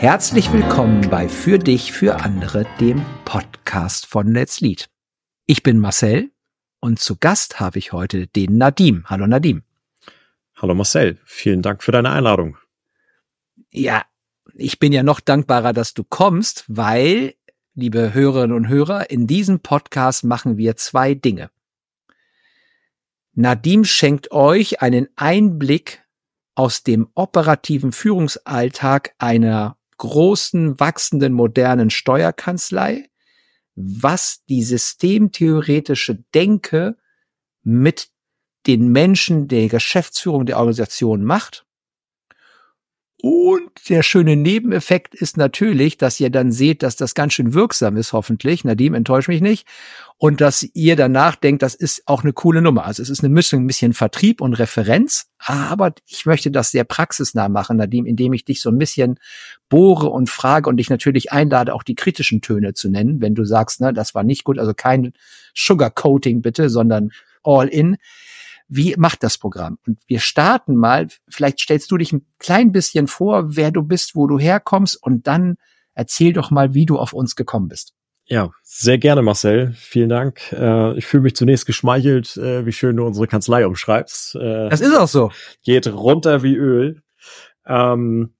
[0.00, 4.88] Herzlich willkommen bei Für dich, für andere, dem Podcast von Let's Lead.
[5.44, 6.30] Ich bin Marcel
[6.80, 9.04] und zu Gast habe ich heute den Nadim.
[9.10, 9.62] Hallo Nadim.
[10.56, 12.56] Hallo Marcel, vielen Dank für deine Einladung.
[13.70, 14.06] Ja,
[14.54, 17.34] ich bin ja noch dankbarer, dass du kommst, weil,
[17.74, 21.50] liebe Hörerinnen und Hörer, in diesem Podcast machen wir zwei Dinge.
[23.34, 26.02] Nadim schenkt euch einen Einblick
[26.54, 33.08] aus dem operativen Führungsalltag einer großen, wachsenden, modernen Steuerkanzlei,
[33.74, 36.96] was die systemtheoretische Denke
[37.62, 38.08] mit
[38.66, 41.66] den Menschen der Geschäftsführung der Organisation macht
[43.22, 47.96] und der schöne Nebeneffekt ist natürlich, dass ihr dann seht, dass das ganz schön wirksam
[47.96, 48.64] ist, hoffentlich.
[48.64, 49.66] Nadim, enttäuscht mich nicht.
[50.16, 52.86] Und dass ihr danach denkt, das ist auch eine coole Nummer.
[52.86, 55.26] Also es ist eine Mischung, ein bisschen Vertrieb und Referenz.
[55.38, 59.18] Aber ich möchte das sehr praxisnah machen, Nadim, indem ich dich so ein bisschen
[59.68, 63.44] bohre und frage und dich natürlich einlade, auch die kritischen Töne zu nennen, wenn du
[63.44, 64.58] sagst, ne, das war nicht gut.
[64.58, 65.12] Also kein
[65.54, 67.10] Sugarcoating bitte, sondern
[67.42, 67.96] all in
[68.70, 69.78] wie macht das Programm?
[69.86, 74.14] Und wir starten mal, vielleicht stellst du dich ein klein bisschen vor, wer du bist,
[74.14, 75.56] wo du herkommst und dann
[75.94, 77.92] erzähl doch mal, wie du auf uns gekommen bist.
[78.26, 79.72] Ja, sehr gerne, Marcel.
[79.76, 80.52] Vielen Dank.
[80.52, 84.36] Äh, ich fühle mich zunächst geschmeichelt, äh, wie schön du unsere Kanzlei umschreibst.
[84.36, 85.32] Äh, das ist auch so.
[85.64, 87.02] Geht runter wie Öl.
[87.70, 88.34] Ähm,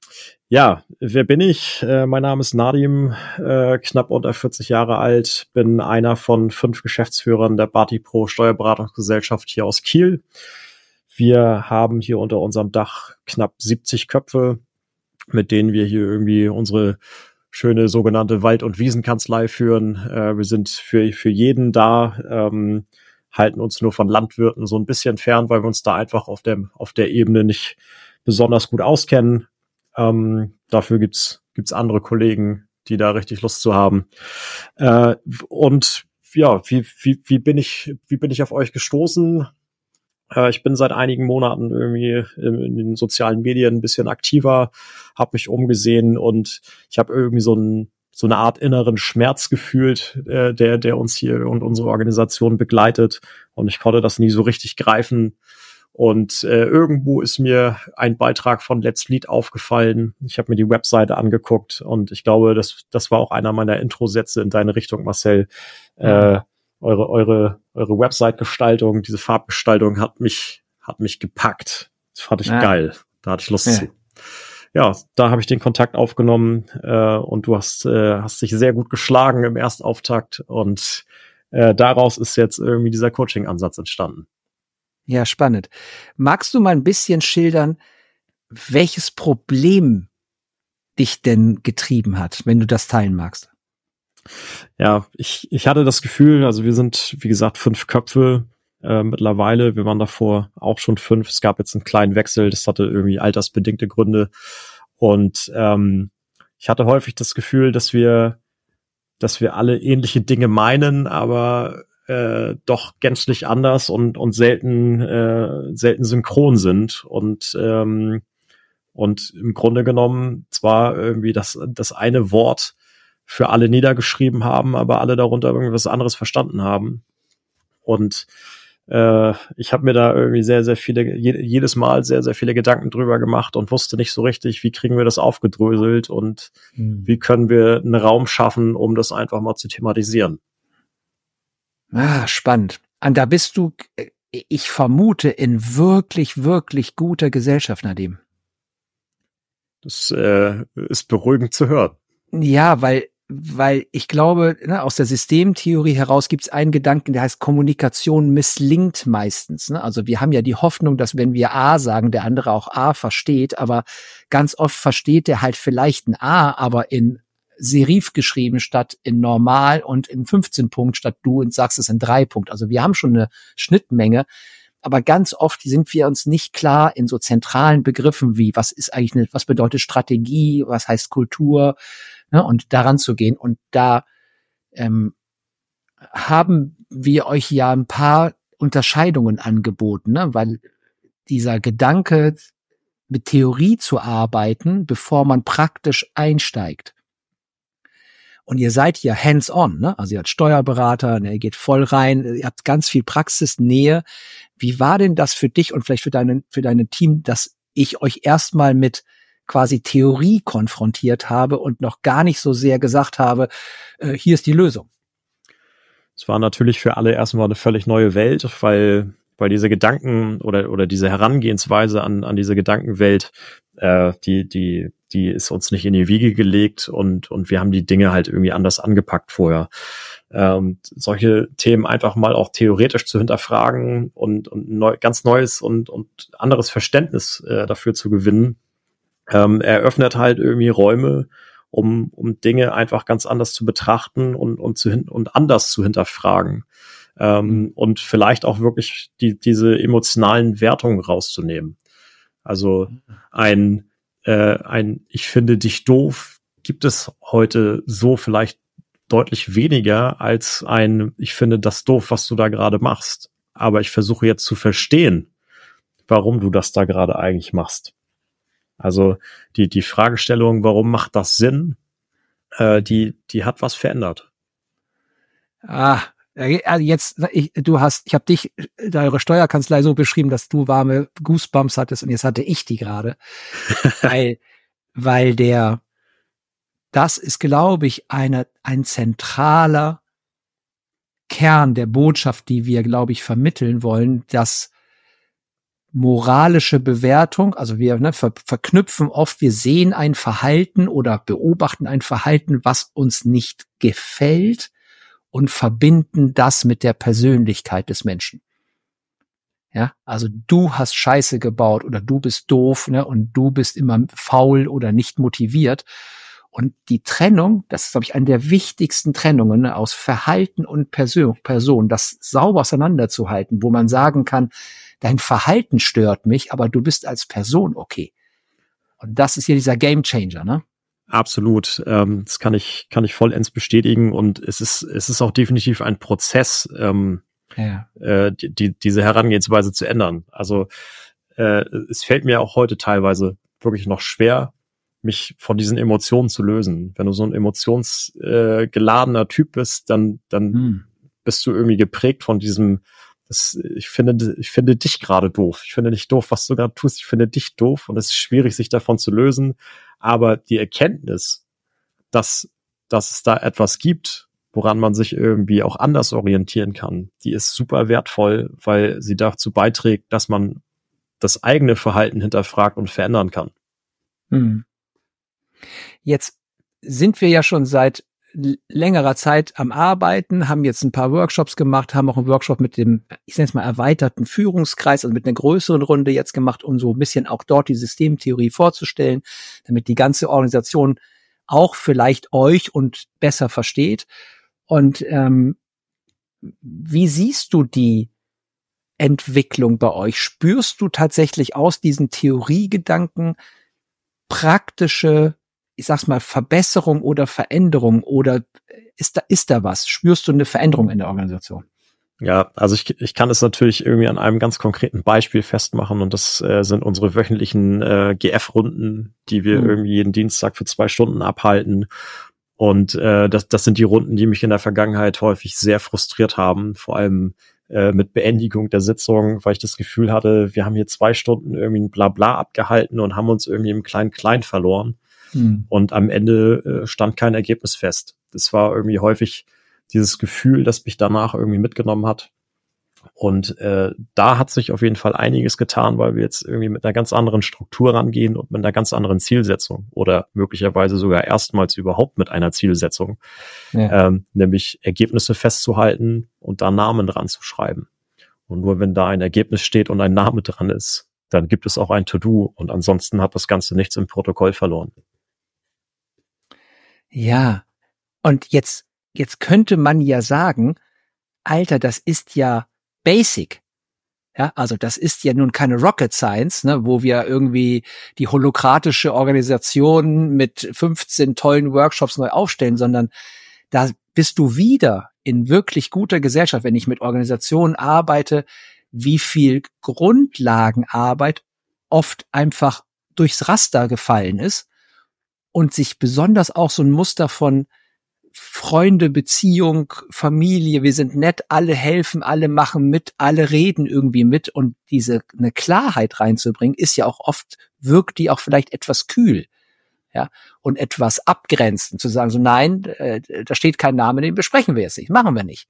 [0.48, 1.84] ja, wer bin ich?
[1.84, 6.82] Äh, mein Name ist Nadim, äh, knapp unter 40 Jahre alt, bin einer von fünf
[6.82, 10.24] Geschäftsführern der Bati Pro Steuerberatungsgesellschaft hier aus Kiel.
[11.14, 14.58] Wir haben hier unter unserem Dach knapp 70 Köpfe,
[15.28, 16.98] mit denen wir hier irgendwie unsere
[17.52, 19.94] schöne sogenannte Wald- und Wiesenkanzlei führen.
[19.94, 22.86] Äh, wir sind für, für jeden da, ähm,
[23.30, 26.42] halten uns nur von Landwirten so ein bisschen fern, weil wir uns da einfach auf
[26.42, 27.76] der, auf der Ebene nicht
[28.30, 29.48] besonders gut auskennen.
[29.96, 34.06] Ähm, dafür gibt's gibt's andere Kollegen, die da richtig Lust zu haben.
[34.76, 35.16] Äh,
[35.48, 39.48] und ja, wie, wie, wie bin ich wie bin ich auf euch gestoßen?
[40.32, 44.70] Äh, ich bin seit einigen Monaten irgendwie in, in den sozialen Medien ein bisschen aktiver,
[45.18, 50.22] habe mich umgesehen und ich habe irgendwie so ein so eine Art inneren Schmerz gefühlt,
[50.28, 53.20] äh, der, der uns hier und unsere Organisation begleitet.
[53.54, 55.36] Und ich konnte das nie so richtig greifen.
[56.00, 60.14] Und äh, irgendwo ist mir ein Beitrag von Let's Lead aufgefallen.
[60.24, 63.78] Ich habe mir die Webseite angeguckt und ich glaube, das, das war auch einer meiner
[63.80, 65.46] Intro-Sätze in deine Richtung, Marcel.
[65.96, 66.38] Äh,
[66.80, 71.90] eure, eure, eure Website-Gestaltung, diese Farbgestaltung hat mich, hat mich gepackt.
[72.14, 72.62] Das fand ich ja.
[72.62, 72.94] geil.
[73.20, 73.72] Da hatte ich Lust ja.
[73.74, 73.88] zu.
[74.72, 78.72] Ja, da habe ich den Kontakt aufgenommen äh, und du hast, äh, hast dich sehr
[78.72, 81.04] gut geschlagen im Erstauftakt und
[81.50, 84.28] äh, daraus ist jetzt irgendwie dieser Coaching-Ansatz entstanden.
[85.10, 85.68] Ja, spannend.
[86.16, 87.78] Magst du mal ein bisschen schildern,
[88.48, 90.06] welches Problem
[91.00, 93.50] dich denn getrieben hat, wenn du das teilen magst?
[94.78, 98.46] Ja, ich, ich hatte das Gefühl, also wir sind, wie gesagt, fünf Köpfe
[98.84, 99.74] äh, mittlerweile.
[99.74, 101.28] Wir waren davor auch schon fünf.
[101.28, 104.30] Es gab jetzt einen kleinen Wechsel, das hatte irgendwie altersbedingte Gründe.
[104.94, 106.12] Und ähm,
[106.56, 108.38] ich hatte häufig das Gefühl, dass wir,
[109.18, 115.76] dass wir alle ähnliche Dinge meinen, aber äh, doch gänzlich anders und, und selten, äh,
[115.76, 117.04] selten synchron sind.
[117.04, 118.22] Und, ähm,
[118.92, 122.74] und im Grunde genommen zwar irgendwie das, das eine Wort
[123.24, 127.04] für alle niedergeschrieben haben, aber alle darunter irgendwas anderes verstanden haben.
[127.80, 128.26] Und
[128.88, 132.90] äh, ich habe mir da irgendwie sehr, sehr viele, jedes Mal sehr, sehr viele Gedanken
[132.90, 137.06] drüber gemacht und wusste nicht so richtig, wie kriegen wir das aufgedröselt und mhm.
[137.06, 140.40] wie können wir einen Raum schaffen, um das einfach mal zu thematisieren.
[141.92, 142.80] Ah, spannend.
[143.04, 148.18] Und da bist du, äh, ich vermute, in wirklich, wirklich guter Gesellschaft, Nadim.
[149.82, 151.96] Das äh, ist beruhigend zu hören.
[152.32, 157.22] Ja, weil, weil ich glaube, ne, aus der Systemtheorie heraus gibt es einen Gedanken, der
[157.22, 159.70] heißt, Kommunikation misslingt meistens.
[159.70, 159.82] Ne?
[159.82, 162.94] Also wir haben ja die Hoffnung, dass wenn wir A sagen, der andere auch A
[162.94, 163.84] versteht, aber
[164.28, 167.20] ganz oft versteht der halt vielleicht ein A, aber in
[167.60, 171.98] Serif geschrieben statt in normal und in 15 Punkt statt du und sagst es in
[171.98, 172.50] drei Punkt.
[172.50, 174.24] Also wir haben schon eine Schnittmenge.
[174.82, 178.94] Aber ganz oft sind wir uns nicht klar in so zentralen Begriffen wie, was ist
[178.94, 181.76] eigentlich eine, was bedeutet Strategie, was heißt Kultur,
[182.30, 183.36] ne, und daran zu gehen.
[183.36, 184.04] Und da
[184.72, 185.14] ähm,
[186.12, 190.60] haben wir euch ja ein paar Unterscheidungen angeboten, ne, weil
[191.28, 192.36] dieser Gedanke,
[193.10, 196.94] mit Theorie zu arbeiten, bevor man praktisch einsteigt,
[198.50, 199.96] und ihr seid hier hands-on, ne?
[199.96, 201.34] Also ihr habt Steuerberater, ne?
[201.34, 204.02] ihr geht voll rein, ihr habt ganz viel Praxisnähe.
[204.58, 208.02] Wie war denn das für dich und vielleicht für deinen, für dein Team, dass ich
[208.02, 209.04] euch erstmal mit
[209.46, 213.48] quasi Theorie konfrontiert habe und noch gar nicht so sehr gesagt habe,
[213.98, 214.90] äh, hier ist die Lösung.
[216.16, 220.70] Es war natürlich für alle erstmal eine völlig neue Welt, weil, weil diese Gedanken oder,
[220.70, 223.32] oder diese Herangehensweise an, an diese Gedankenwelt,
[223.76, 227.72] äh, die, die, die ist uns nicht in die Wiege gelegt und, und wir haben
[227.72, 229.68] die Dinge halt irgendwie anders angepackt vorher.
[230.30, 235.88] Ähm, solche Themen einfach mal auch theoretisch zu hinterfragen und, und neu, ganz neues und,
[235.88, 236.08] und
[236.38, 238.56] anderes Verständnis äh, dafür zu gewinnen,
[239.30, 241.28] ähm, eröffnet halt irgendwie Räume,
[241.70, 245.82] um, um Dinge einfach ganz anders zu betrachten und, und, zu hin und anders zu
[245.82, 246.64] hinterfragen.
[247.22, 247.72] Ähm, mhm.
[247.74, 251.76] und vielleicht auch wirklich die, diese emotionalen Wertungen rauszunehmen.
[252.42, 252.88] Also
[253.30, 253.90] ein,
[254.24, 258.58] äh, ein Ich finde dich doof gibt es heute so vielleicht
[259.08, 263.30] deutlich weniger als ein Ich finde das doof, was du da gerade machst.
[263.52, 265.34] Aber ich versuche jetzt zu verstehen,
[266.08, 267.92] warum du das da gerade eigentlich machst.
[268.78, 269.18] Also
[269.56, 271.76] die, die Fragestellung, warum macht das Sinn,
[272.52, 274.32] äh, die, die hat was verändert.
[275.62, 276.00] Ah,
[276.36, 278.52] also jetzt, ich, du hast, ich habe dich,
[278.94, 283.16] eure Steuerkanzlei so beschrieben, dass du warme Goosebumps hattest und jetzt hatte ich die gerade.
[284.02, 284.38] weil,
[284.94, 285.82] weil der,
[286.92, 290.02] das ist, glaube ich, eine, ein zentraler
[291.28, 294.70] Kern der Botschaft, die wir, glaube ich, vermitteln wollen, dass
[295.92, 302.00] moralische Bewertung, also wir ne, ver verknüpfen oft, wir sehen ein Verhalten oder beobachten ein
[302.00, 304.70] Verhalten, was uns nicht gefällt
[305.30, 308.42] und verbinden das mit der Persönlichkeit des Menschen.
[309.72, 314.00] Ja, also du hast Scheiße gebaut oder du bist doof, ne, und du bist immer
[314.12, 315.84] faul oder nicht motiviert.
[316.50, 320.90] Und die Trennung, das ist, glaube ich, eine der wichtigsten Trennungen ne, aus Verhalten und
[320.90, 324.50] Person, Person, das sauber auseinanderzuhalten, wo man sagen kann,
[324.98, 328.12] dein Verhalten stört mich, aber du bist als Person okay.
[328.98, 330.64] Und das ist hier dieser Game Changer, ne?
[331.10, 331.82] Absolut.
[331.86, 334.12] Ähm, das kann ich, kann ich vollends bestätigen.
[334.12, 337.22] Und es ist, es ist auch definitiv ein Prozess, ähm,
[337.56, 337.88] ja.
[338.00, 340.24] äh, die, die, diese Herangehensweise zu ändern.
[340.30, 340.68] Also
[341.36, 344.52] äh, es fällt mir auch heute teilweise wirklich noch schwer,
[345.02, 346.94] mich von diesen Emotionen zu lösen.
[346.96, 350.84] Wenn du so ein emotionsgeladener äh, Typ bist, dann, dann hm.
[351.24, 352.82] bist du irgendwie geprägt von diesem
[353.30, 355.62] das, ich finde, ich finde dich gerade doof.
[355.64, 356.98] Ich finde nicht doof, was du gerade tust.
[356.98, 359.54] Ich finde dich doof und es ist schwierig, sich davon zu lösen.
[360.00, 361.46] Aber die Erkenntnis,
[362.10, 362.50] dass,
[362.88, 367.54] dass es da etwas gibt, woran man sich irgendwie auch anders orientieren kann, die ist
[367.54, 370.62] super wertvoll, weil sie dazu beiträgt, dass man
[371.20, 373.52] das eigene Verhalten hinterfragt und verändern kann.
[374.30, 374.64] Hm.
[376.02, 376.38] Jetzt
[376.80, 381.94] sind wir ja schon seit längerer Zeit am Arbeiten, haben jetzt ein paar Workshops gemacht,
[381.94, 385.34] haben auch einen Workshop mit dem, ich nenne es mal, erweiterten Führungskreis, also mit einer
[385.34, 389.22] größeren Runde jetzt gemacht, um so ein bisschen auch dort die Systemtheorie vorzustellen,
[389.64, 390.98] damit die ganze Organisation
[391.46, 394.06] auch vielleicht euch und besser versteht.
[394.66, 395.56] Und ähm,
[396.60, 398.10] wie siehst du die
[398.98, 400.20] Entwicklung bei euch?
[400.20, 403.34] Spürst du tatsächlich aus diesen Theoriegedanken
[404.28, 405.34] praktische
[405.80, 408.42] ich sag's mal, Verbesserung oder Veränderung oder
[408.96, 409.88] ist da, ist da was?
[409.88, 411.64] Spürst du eine Veränderung in der Organisation?
[412.20, 416.12] Ja, also ich, ich kann es natürlich irgendwie an einem ganz konkreten Beispiel festmachen und
[416.12, 419.70] das äh, sind unsere wöchentlichen äh, GF-Runden, die wir mhm.
[419.70, 421.86] irgendwie jeden Dienstag für zwei Stunden abhalten.
[422.56, 426.36] Und äh, das, das sind die Runden, die mich in der Vergangenheit häufig sehr frustriert
[426.36, 427.32] haben, vor allem
[427.70, 431.54] äh, mit Beendigung der Sitzung, weil ich das Gefühl hatte, wir haben hier zwei Stunden
[431.54, 434.98] irgendwie ein Blabla abgehalten und haben uns irgendwie im Klein-Klein verloren.
[435.32, 435.66] Mhm.
[435.68, 438.16] Und am Ende äh, stand kein Ergebnis fest.
[438.32, 439.46] Das war irgendwie häufig
[439.92, 442.30] dieses Gefühl, das mich danach irgendwie mitgenommen hat.
[443.14, 446.84] Und äh, da hat sich auf jeden Fall einiges getan, weil wir jetzt irgendwie mit
[446.84, 451.76] einer ganz anderen Struktur rangehen und mit einer ganz anderen Zielsetzung oder möglicherweise sogar erstmals
[451.76, 453.18] überhaupt mit einer Zielsetzung,
[453.72, 454.08] ja.
[454.08, 457.88] ähm, nämlich Ergebnisse festzuhalten und da Namen dran zu schreiben.
[458.46, 461.78] Und nur wenn da ein Ergebnis steht und ein Name dran ist, dann gibt es
[461.78, 464.92] auch ein To-Do und ansonsten hat das Ganze nichts im Protokoll verloren.
[467.10, 467.64] Ja.
[468.22, 470.76] Und jetzt, jetzt könnte man ja sagen,
[471.44, 472.66] Alter, das ist ja
[473.02, 473.62] basic.
[474.36, 477.82] Ja, also das ist ja nun keine Rocket Science, ne, wo wir irgendwie
[478.18, 483.10] die holokratische Organisation mit 15 tollen Workshops neu aufstellen, sondern
[483.70, 488.44] da bist du wieder in wirklich guter Gesellschaft, wenn ich mit Organisationen arbeite,
[488.92, 491.42] wie viel Grundlagenarbeit
[491.88, 492.84] oft einfach
[493.16, 494.69] durchs Raster gefallen ist
[495.52, 497.66] und sich besonders auch so ein Muster von
[498.32, 504.48] Freunde, Beziehung, Familie, wir sind nett, alle helfen, alle machen mit, alle reden irgendwie mit
[504.48, 509.46] und diese eine Klarheit reinzubringen, ist ja auch oft, wirkt die auch vielleicht etwas kühl.
[510.12, 510.28] Ja,
[510.60, 514.82] und etwas abgrenzen, zu sagen, so nein, äh, da steht kein Name, den besprechen wir
[514.82, 515.68] jetzt nicht, machen wir nicht.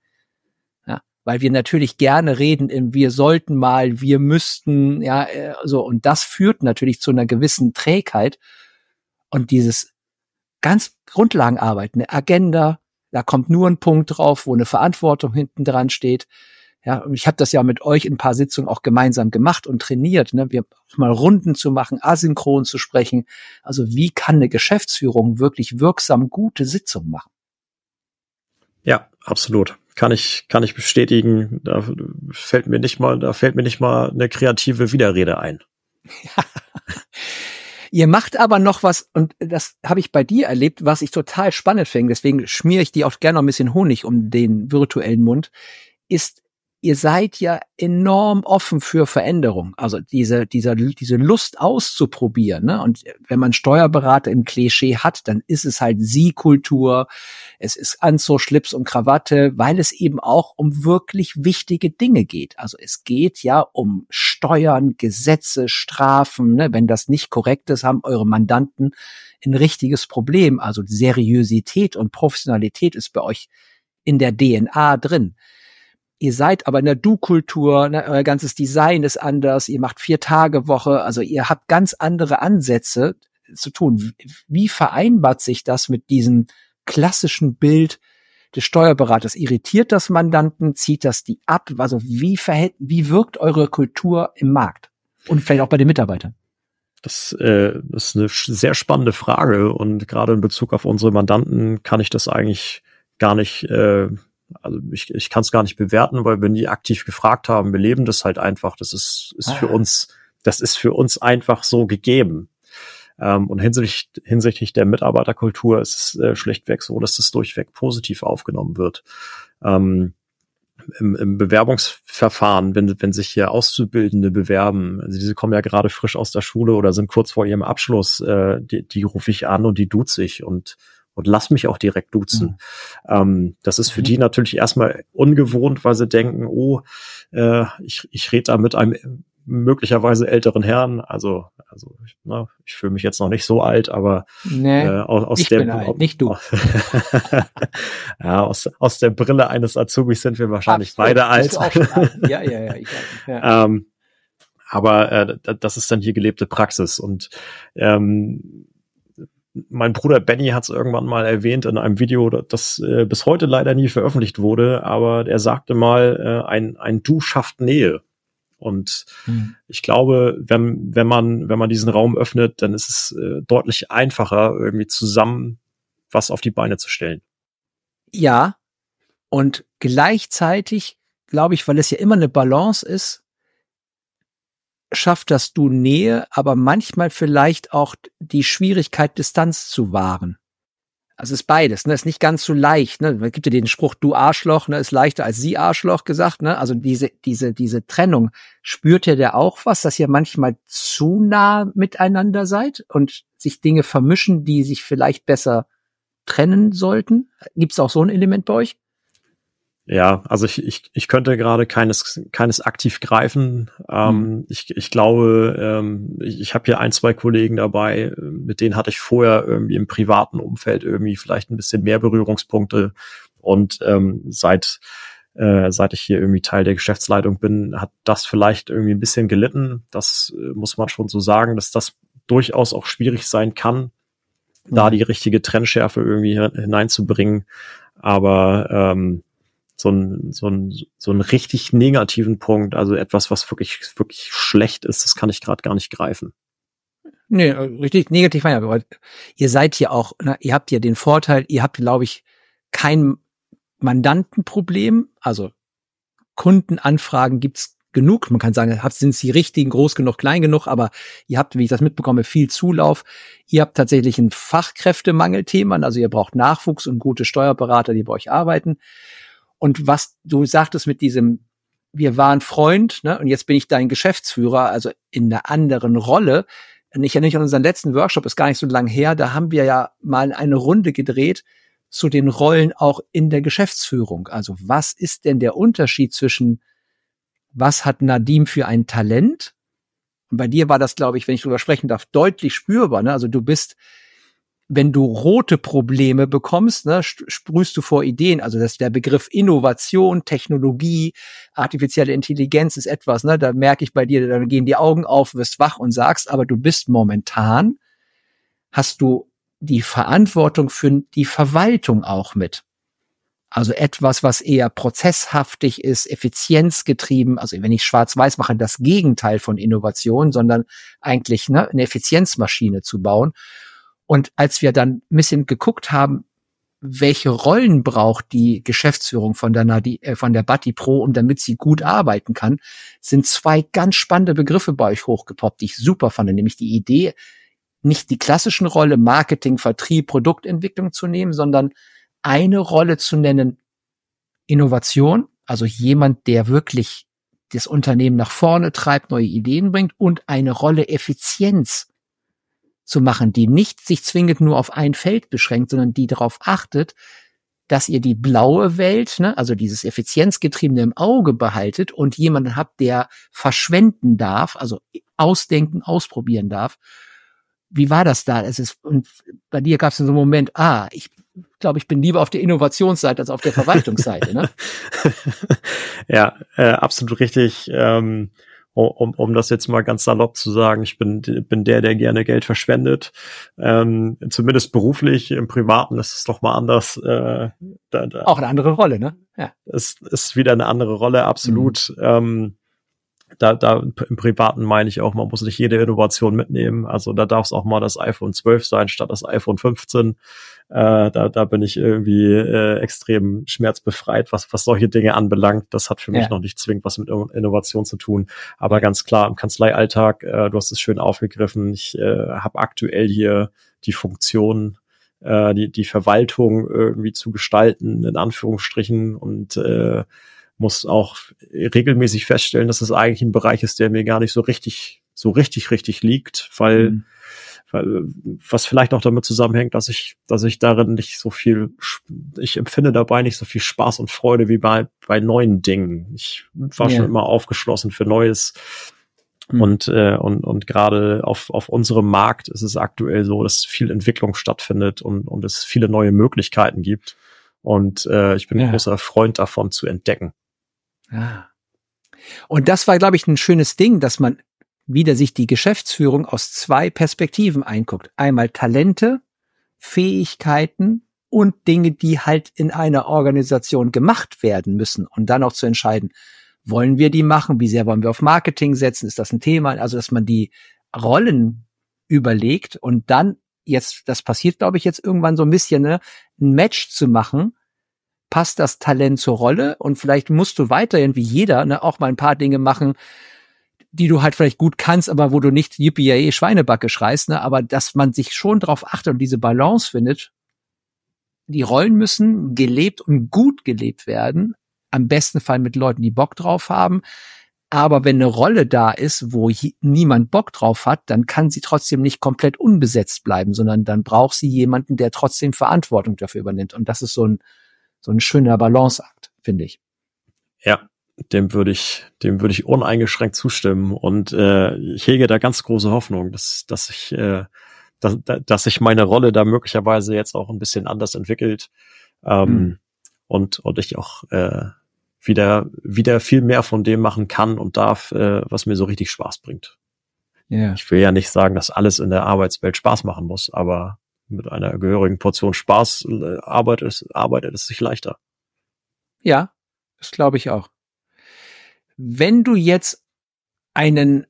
[0.87, 5.85] Ja, weil wir natürlich gerne reden im wir sollten mal, wir müssten, ja, äh, so,
[5.85, 8.39] und das führt natürlich zu einer gewissen Trägheit
[9.31, 9.93] und dieses
[10.61, 15.91] ganz Grundlagenarbeit, eine Agenda, da kommt nur ein Punkt drauf, wo eine Verantwortung hinten dran
[15.91, 16.27] steht.
[16.85, 19.83] Ja, ich habe das ja mit euch in ein paar Sitzungen auch gemeinsam gemacht und
[19.83, 20.51] trainiert, ne?
[20.51, 20.65] wir
[20.97, 23.27] mal Runden zu machen, asynchron zu sprechen.
[23.63, 27.31] Also wie kann eine Geschäftsführung wirklich wirksam gute Sitzungen machen?
[28.83, 29.77] Ja, absolut.
[29.95, 31.61] Kann ich, kann ich bestätigen.
[31.65, 31.85] Da
[32.31, 35.61] fällt mir nicht mal, da fällt mir nicht mal eine kreative Widerrede ein.
[36.05, 36.45] Ja.
[37.91, 41.53] Ihr macht aber noch was, und das habe ich bei dir erlebt, was ich total
[41.53, 45.23] spannend finde, deswegen schmiere ich dir auch gerne noch ein bisschen Honig um den virtuellen
[45.23, 45.51] Mund,
[46.09, 46.43] ist
[46.83, 49.75] ihr seid ja enorm offen für Veränderung.
[49.77, 52.65] Also diese, dieser, diese Lust auszuprobieren.
[52.65, 52.83] Ne?
[52.83, 57.07] Und wenn man Steuerberater im Klischee hat, dann ist es halt Sie-Kultur.
[57.59, 62.59] Es ist Anzug, Schlips und Krawatte, weil es eben auch um wirklich wichtige Dinge geht.
[62.59, 66.55] Also es geht ja um Steuern, Gesetze, Strafen.
[66.55, 66.73] Ne?
[66.73, 68.93] Wenn das nicht korrekt ist, haben eure Mandanten
[69.45, 70.61] ein richtiges Problem.
[70.61, 73.49] Also Seriosität und Professionalität ist bei euch
[74.05, 75.35] in der DNA drin.
[76.23, 80.21] Ihr seid aber in der Du-Kultur, ne, euer ganzes Design ist anders, ihr macht vier
[80.21, 83.17] Tage Woche, also ihr habt ganz andere Ansätze
[83.55, 84.12] zu tun.
[84.47, 86.47] Wie vereinbart sich das mit diesem
[86.85, 88.00] klassischen Bild
[88.55, 89.35] des Steuerberaters?
[89.35, 90.75] Irritiert das Mandanten?
[90.75, 91.71] Zieht das die ab?
[91.79, 94.91] Also wie verhält, wie wirkt eure Kultur im Markt?
[95.27, 96.35] Und vielleicht auch bei den Mitarbeitern?
[97.00, 102.00] Das, äh, ist eine sehr spannende Frage und gerade in Bezug auf unsere Mandanten kann
[102.00, 102.83] ich das eigentlich
[103.19, 104.09] gar nicht äh,
[104.62, 107.73] also ich, ich kann es gar nicht bewerten, weil wir nie aktiv gefragt haben.
[107.73, 108.76] Wir leben das halt einfach.
[108.76, 109.54] Das ist, ist ah.
[109.54, 110.09] für uns,
[110.42, 112.49] das ist für uns einfach so gegeben.
[113.19, 118.23] Ähm, und hinsichtlich, hinsichtlich der Mitarbeiterkultur ist es äh, schlechtweg so, dass das durchweg positiv
[118.23, 119.04] aufgenommen wird.
[119.62, 120.14] Ähm,
[120.99, 126.16] im, im Bewerbungsverfahren, wenn, wenn sich hier Auszubildende bewerben, also diese kommen ja gerade frisch
[126.16, 129.66] aus der Schule oder sind kurz vor ihrem Abschluss, äh, die, die rufe ich an
[129.66, 130.76] und die duze ich und
[131.14, 132.59] und lass mich auch direkt duzen.
[133.09, 133.14] Mhm.
[133.14, 134.05] Ähm, das ist für mhm.
[134.05, 136.83] die natürlich erstmal ungewohnt, weil sie denken, oh,
[137.33, 142.93] äh, ich, ich rede da mit einem möglicherweise älteren Herrn, also also na, ich fühle
[142.93, 146.37] mich jetzt noch nicht so alt, aber nee, äh, aus, aus der alt, nicht du.
[148.21, 151.57] ja, aus, aus der Brille eines Azubis sind wir wahrscheinlich Absolut, beide alt.
[151.57, 152.21] alt.
[152.29, 152.75] Ja, ja, ja.
[152.75, 152.88] Ich,
[153.26, 153.64] ja.
[153.64, 153.87] ähm,
[154.69, 157.31] aber äh, das ist dann hier gelebte Praxis und
[157.76, 158.67] ähm,
[159.69, 163.47] mein Bruder Benny hat es irgendwann mal erwähnt in einem Video, das äh, bis heute
[163.47, 168.02] leider nie veröffentlicht wurde, aber er sagte mal, äh, ein, ein Du schafft Nähe.
[168.59, 169.57] Und hm.
[169.69, 173.90] ich glaube, wenn, wenn man, wenn man diesen Raum öffnet, dann ist es äh, deutlich
[173.90, 175.59] einfacher, irgendwie zusammen
[176.11, 177.23] was auf die Beine zu stellen.
[178.12, 178.57] Ja.
[179.28, 183.23] Und gleichzeitig glaube ich, weil es ja immer eine Balance ist,
[184.93, 190.37] schafft das du Nähe, aber manchmal vielleicht auch die Schwierigkeit, Distanz zu wahren.
[191.21, 191.93] Also ist beides, ne?
[191.93, 193.19] Ist nicht ganz so leicht, ne?
[193.23, 194.79] Es gibt ja den Spruch, du Arschloch, ne?
[194.79, 196.57] Ist leichter als sie Arschloch gesagt, ne?
[196.57, 198.31] Also diese, diese, diese Trennung.
[198.63, 203.83] Spürt ihr der auch was, dass ihr manchmal zu nah miteinander seid und sich Dinge
[203.83, 205.67] vermischen, die sich vielleicht besser
[206.25, 207.31] trennen sollten?
[207.55, 208.79] Gibt es auch so ein Element bei euch?
[209.93, 213.73] Ja, also ich, ich, ich könnte gerade keines, keines aktiv greifen.
[213.89, 214.47] Ähm, mhm.
[214.49, 218.91] ich, ich glaube, ähm, ich, ich habe hier ein, zwei Kollegen dabei, mit denen hatte
[218.91, 222.93] ich vorher irgendwie im privaten Umfeld irgendwie vielleicht ein bisschen mehr Berührungspunkte.
[223.41, 224.79] Und ähm, seit,
[225.35, 229.27] äh, seit ich hier irgendwie Teil der Geschäftsleitung bin, hat das vielleicht irgendwie ein bisschen
[229.27, 229.87] gelitten.
[229.91, 231.95] Das äh, muss man schon so sagen, dass das
[232.29, 233.91] durchaus auch schwierig sein kann,
[234.69, 234.75] mhm.
[234.77, 237.45] da die richtige Trennschärfe irgendwie hineinzubringen.
[237.97, 239.25] Aber ähm,
[239.81, 244.85] so ein, so ein, so ein richtig negativen Punkt, also etwas, was wirklich, wirklich schlecht
[244.85, 246.33] ist, das kann ich gerade gar nicht greifen.
[247.29, 248.83] Nee, äh, richtig negativ meine aber
[249.37, 252.25] ihr seid ja auch, na, ihr habt ja den Vorteil, ihr habt, glaube ich,
[252.73, 253.17] kein
[253.79, 255.51] Mandantenproblem, also
[256.35, 258.31] Kundenanfragen gibt's genug.
[258.31, 260.91] Man kann sagen, sind sie richtigen, groß genug, klein genug, aber
[261.27, 263.05] ihr habt, wie ich das mitbekomme, viel Zulauf.
[263.47, 268.31] Ihr habt tatsächlich ein Fachkräftemangelthema, also ihr braucht Nachwuchs und gute Steuerberater, die bei euch
[268.31, 268.79] arbeiten.
[269.61, 271.45] Und was du sagtest mit diesem,
[271.93, 276.47] wir waren Freund, ne, und jetzt bin ich dein Geschäftsführer, also in einer anderen Rolle.
[276.95, 279.35] Und ich erinnere mich an unseren letzten Workshop, ist gar nicht so lang her, da
[279.35, 281.45] haben wir ja mal eine Runde gedreht,
[281.90, 284.29] zu den Rollen auch in der Geschäftsführung.
[284.29, 286.62] Also was ist denn der Unterschied zwischen
[287.52, 289.55] was hat Nadim für ein Talent?
[290.31, 293.02] Und bei dir war das, glaube ich, wenn ich drüber sprechen darf, deutlich spürbar.
[293.02, 293.12] Ne?
[293.12, 293.76] Also du bist
[294.73, 298.41] wenn du rote Probleme bekommst, ne, sprühst du vor Ideen.
[298.41, 301.12] Also das der Begriff Innovation, Technologie,
[301.55, 305.35] artifizielle Intelligenz ist etwas, ne, da merke ich bei dir, da gehen die Augen auf,
[305.35, 307.79] wirst wach und sagst, aber du bist momentan,
[308.71, 312.62] hast du die Verantwortung für die Verwaltung auch mit.
[313.50, 317.41] Also etwas, was eher prozesshaftig ist, effizienzgetrieben.
[317.41, 320.62] Also wenn ich schwarz-weiß mache, das Gegenteil von Innovation, sondern
[321.00, 323.33] eigentlich ne, eine Effizienzmaschine zu bauen.
[324.11, 326.25] Und als wir dann ein bisschen geguckt haben,
[326.81, 331.38] welche Rollen braucht die Geschäftsführung von der, Nadi, äh, von der Batti Pro, um damit
[331.38, 332.59] sie gut arbeiten kann,
[333.00, 337.14] sind zwei ganz spannende Begriffe bei euch hochgepoppt, die ich super fand, nämlich die Idee,
[337.83, 341.71] nicht die klassischen Rolle Marketing, Vertrieb, Produktentwicklung zu nehmen, sondern
[342.23, 343.59] eine Rolle zu nennen,
[344.49, 347.07] Innovation, also jemand, der wirklich
[347.52, 351.90] das Unternehmen nach vorne treibt, neue Ideen bringt und eine Rolle Effizienz
[352.91, 356.95] zu machen, die nicht sich zwingend nur auf ein Feld beschränkt, sondern die darauf achtet,
[357.69, 362.81] dass ihr die blaue Welt, ne, also dieses Effizienzgetriebene im Auge behaltet und jemanden habt,
[362.81, 364.81] der verschwenden darf, also
[365.17, 366.79] ausdenken, ausprobieren darf.
[367.69, 368.43] Wie war das da?
[368.43, 369.07] Es ist, und
[369.51, 371.11] bei dir gab es so einen Moment, ah, ich
[371.61, 374.35] glaube, ich bin lieber auf der Innovationsseite als auf der Verwaltungsseite.
[374.35, 374.51] Ne?
[376.09, 377.71] ja, äh, absolut richtig.
[377.73, 378.31] Ähm
[378.75, 382.25] um, um das jetzt mal ganz salopp zu sagen, ich bin, bin der, der gerne
[382.25, 383.12] Geld verschwendet.
[383.59, 386.97] Ähm, zumindest beruflich, im Privaten ist es doch mal anders.
[386.97, 387.50] Äh,
[387.91, 389.17] da, da Auch eine andere Rolle, ne?
[389.37, 389.53] Ja.
[389.67, 391.93] Es ist wieder eine andere Rolle, absolut.
[391.97, 392.05] Mhm.
[392.05, 392.57] Ähm,
[393.39, 396.87] da, da im Privaten meine ich auch, man muss nicht jede Innovation mitnehmen.
[396.87, 400.17] Also da darf es auch mal das iPhone 12 sein statt das iPhone 15.
[400.69, 405.67] Äh, da, da bin ich irgendwie äh, extrem schmerzbefreit, was, was solche Dinge anbelangt.
[405.71, 406.29] Das hat für mich ja.
[406.29, 408.27] noch nicht zwingend was mit Innovation zu tun.
[408.59, 413.09] Aber ganz klar, im Kanzleialltag, äh, du hast es schön aufgegriffen, ich äh, habe aktuell
[413.09, 413.50] hier
[413.85, 414.78] die Funktion,
[415.21, 420.04] äh, die, die Verwaltung irgendwie zu gestalten, in Anführungsstrichen, und äh,
[420.61, 421.17] muss auch
[421.53, 425.31] regelmäßig feststellen, dass es eigentlich ein Bereich ist, der mir gar nicht so richtig, so
[425.31, 427.05] richtig, richtig liegt, weil, mhm.
[427.71, 428.03] weil
[428.49, 431.71] was vielleicht auch damit zusammenhängt, dass ich, dass ich darin nicht so viel,
[432.39, 436.13] ich empfinde dabei nicht so viel Spaß und Freude wie bei, bei neuen Dingen.
[436.15, 436.97] Ich war ja.
[436.97, 438.53] schon immer aufgeschlossen für Neues.
[439.51, 439.63] Mhm.
[439.63, 443.91] Und, äh, und, und gerade auf, auf unserem Markt ist es aktuell so, dass viel
[443.91, 447.17] Entwicklung stattfindet und, und es viele neue Möglichkeiten gibt.
[447.63, 448.67] Und äh, ich bin ja.
[448.67, 450.35] ein großer Freund davon zu entdecken.
[451.11, 451.45] Ah.
[452.49, 454.39] Und das war, glaube ich, ein schönes Ding, dass man
[454.87, 458.11] wieder sich die Geschäftsführung aus zwei Perspektiven einguckt.
[458.17, 459.21] Einmal Talente,
[459.79, 465.67] Fähigkeiten und Dinge, die halt in einer Organisation gemacht werden müssen und dann auch zu
[465.67, 466.11] entscheiden,
[466.65, 467.61] wollen wir die machen?
[467.61, 469.07] Wie sehr wollen wir auf Marketing setzen?
[469.07, 469.71] Ist das ein Thema?
[469.71, 470.51] Also, dass man die
[470.95, 471.67] Rollen
[472.09, 476.01] überlegt und dann jetzt, das passiert, glaube ich, jetzt irgendwann so ein bisschen, ne,
[476.41, 477.55] ein Match zu machen
[478.30, 482.06] passt das Talent zur Rolle und vielleicht musst du weiterhin wie jeder ne, auch mal
[482.06, 482.95] ein paar Dinge machen,
[483.93, 487.62] die du halt vielleicht gut kannst, aber wo du nicht yippie Schweinebacke schreist, ne, aber
[487.62, 490.32] dass man sich schon darauf achtet und diese Balance findet.
[491.49, 494.54] Die Rollen müssen gelebt und gut gelebt werden,
[494.93, 497.02] am besten Fall mit Leuten, die Bock drauf haben.
[497.71, 502.02] Aber wenn eine Rolle da ist, wo niemand Bock drauf hat, dann kann sie trotzdem
[502.02, 506.75] nicht komplett unbesetzt bleiben, sondern dann braucht sie jemanden, der trotzdem Verantwortung dafür übernimmt.
[506.75, 507.38] Und das ist so ein,
[508.00, 509.80] so ein schöner Balanceakt, finde ich.
[510.63, 510.89] Ja,
[511.32, 515.91] dem würde ich, dem würde ich uneingeschränkt zustimmen und äh, ich hege da ganz große
[515.91, 517.45] Hoffnung, dass, dass ich, äh,
[518.00, 521.71] dass, dass sich meine Rolle da möglicherweise jetzt auch ein bisschen anders entwickelt
[522.25, 522.78] ähm, hm.
[523.26, 524.67] und und ich auch äh,
[525.21, 529.10] wieder wieder viel mehr von dem machen kann und darf, äh, was mir so richtig
[529.10, 529.76] Spaß bringt.
[530.49, 530.73] Ja.
[530.73, 533.99] Ich will ja nicht sagen, dass alles in der Arbeitswelt Spaß machen muss, aber
[534.30, 538.19] mit einer gehörigen Portion Spaß äh, arbeitet es, arbeitet es sich leichter.
[539.23, 539.52] Ja,
[539.99, 540.71] das glaube ich auch.
[541.97, 543.04] Wenn du jetzt
[543.75, 544.26] einen,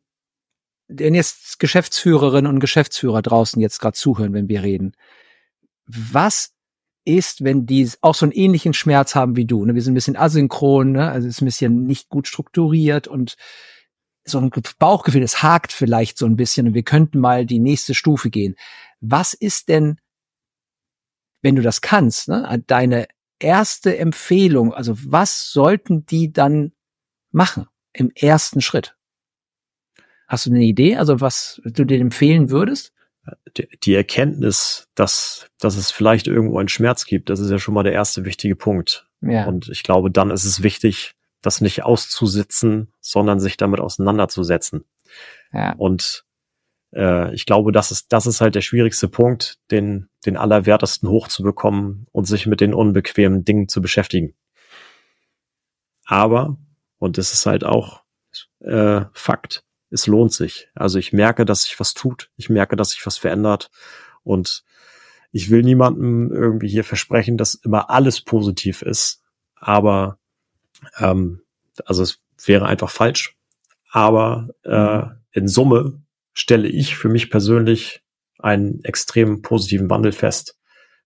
[0.89, 4.97] denn jetzt Geschäftsführerinnen und Geschäftsführer draußen jetzt gerade zuhören, wenn wir reden,
[5.87, 6.55] was
[7.05, 9.65] ist, wenn die auch so einen ähnlichen Schmerz haben wie du?
[9.65, 9.75] Ne?
[9.75, 11.11] Wir sind ein bisschen asynchron, ne?
[11.11, 13.37] also es ist ein bisschen nicht gut strukturiert und
[14.25, 17.95] so ein Bauchgefühl, es hakt vielleicht so ein bisschen und wir könnten mal die nächste
[17.95, 18.55] Stufe gehen.
[19.01, 19.99] Was ist denn,
[21.43, 23.09] wenn du das kannst, ne, deine
[23.39, 24.75] erste Empfehlung?
[24.75, 26.73] Also was sollten die dann
[27.31, 28.97] machen im ersten Schritt?
[30.29, 32.93] Hast du eine Idee, also was du dir empfehlen würdest?
[33.57, 37.75] die, die Erkenntnis, dass, dass es vielleicht irgendwo einen Schmerz gibt, das ist ja schon
[37.75, 39.09] mal der erste wichtige Punkt.
[39.21, 39.47] Ja.
[39.47, 44.85] Und ich glaube, dann ist es wichtig, das nicht auszusitzen, sondern sich damit auseinanderzusetzen.
[45.53, 45.73] Ja.
[45.73, 46.25] Und
[46.95, 52.07] äh, ich glaube, das ist, das ist halt der schwierigste Punkt, den, den Allerwertesten hochzubekommen
[52.13, 54.35] und sich mit den unbequemen Dingen zu beschäftigen.
[56.05, 56.59] Aber,
[56.99, 58.03] und das ist halt auch
[58.61, 60.69] äh, Fakt, es lohnt sich.
[60.75, 62.31] Also ich merke, dass sich was tut.
[62.37, 63.71] Ich merke, dass sich was verändert.
[64.23, 64.65] Und
[65.33, 69.23] ich will niemandem irgendwie hier versprechen, dass immer alles positiv ist.
[69.57, 70.19] Aber
[70.99, 71.43] ähm,
[71.85, 73.37] also es wäre einfach falsch.
[73.91, 76.01] Aber äh, in Summe
[76.41, 78.03] stelle ich für mich persönlich
[78.39, 80.59] einen extrem positiven Wandel fest.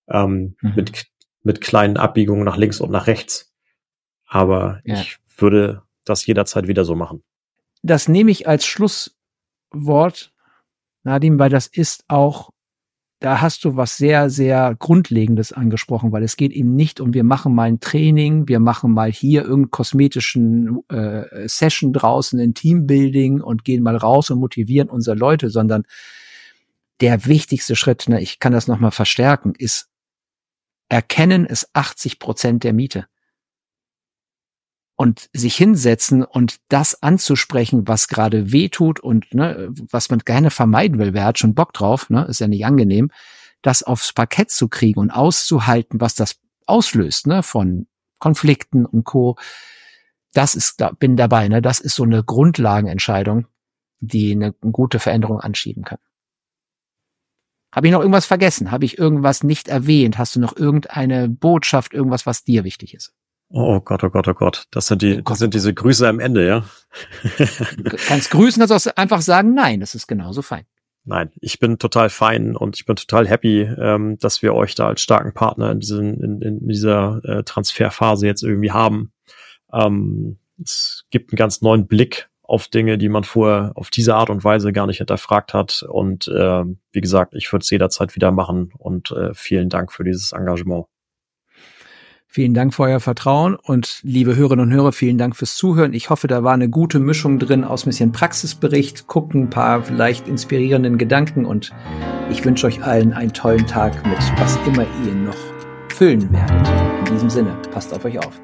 [0.09, 0.75] Ähm, mhm.
[0.75, 1.07] mit,
[1.42, 3.55] mit kleinen Abbiegungen nach links und nach rechts.
[4.27, 5.01] Aber ja.
[5.01, 7.23] ich würde das jederzeit wieder so machen
[7.85, 10.33] das nehme ich als Schlusswort,
[11.03, 12.51] Nadim, weil das ist auch,
[13.25, 17.25] da hast du was sehr, sehr Grundlegendes angesprochen, weil es geht eben nicht um, wir
[17.25, 23.41] machen mal ein Training, wir machen mal hier irgendeinen kosmetischen äh, Session draußen, ein Teambuilding
[23.41, 25.85] und gehen mal raus und motivieren unsere Leute, sondern
[27.01, 29.89] der wichtigste Schritt, ne, ich kann das nochmal verstärken, ist
[30.91, 33.07] erkennen ist 80 Prozent der Miete
[34.96, 40.50] und sich hinsetzen und das anzusprechen, was gerade weh tut und ne, was man gerne
[40.50, 41.14] vermeiden will.
[41.14, 42.11] Wer hat schon Bock drauf?
[42.11, 42.24] Ne?
[42.26, 43.11] Ist ja nicht angenehm,
[43.62, 47.87] das aufs Parkett zu kriegen und auszuhalten, was das auslöst, ne, von
[48.18, 49.37] Konflikten und Co.
[50.33, 51.61] Das ist, da bin dabei, ne?
[51.61, 53.46] Das ist so eine Grundlagenentscheidung,
[54.00, 55.98] die eine, eine gute Veränderung anschieben kann.
[57.74, 58.70] Habe ich noch irgendwas vergessen?
[58.70, 60.16] Habe ich irgendwas nicht erwähnt?
[60.16, 63.12] Hast du noch irgendeine Botschaft, irgendwas, was dir wichtig ist?
[63.48, 64.64] Oh Gott, oh Gott, oh Gott.
[64.70, 66.64] Das sind die, oh das sind diese Grüße am Ende, ja?
[68.07, 70.66] kannst grüßen, kannst auch einfach sagen, nein, das ist genauso fein.
[71.07, 74.88] Nein, ich bin total fein und ich bin total happy, ähm, dass wir euch da
[74.88, 79.12] als starken Partner in, diesen, in, in dieser äh, Transferphase jetzt irgendwie haben.
[79.72, 84.30] Ähm, es gibt einen ganz neuen Blick auf Dinge, die man vorher auf diese Art
[84.30, 85.85] und Weise gar nicht hinterfragt hat.
[85.87, 90.04] Und äh, wie gesagt, ich würde es jederzeit wieder machen und äh, vielen Dank für
[90.04, 90.87] dieses Engagement.
[92.35, 95.92] Vielen Dank für euer Vertrauen und liebe Hörerinnen und Hörer, vielen Dank fürs Zuhören.
[95.92, 99.85] Ich hoffe, da war eine gute Mischung drin aus ein bisschen Praxisbericht, gucken, ein paar
[99.85, 101.70] vielleicht inspirierenden Gedanken und
[102.33, 105.37] ich wünsche euch allen einen tollen Tag mit was immer ihr noch
[105.90, 106.68] füllen werdet.
[107.07, 108.40] In diesem Sinne, passt auf euch auf.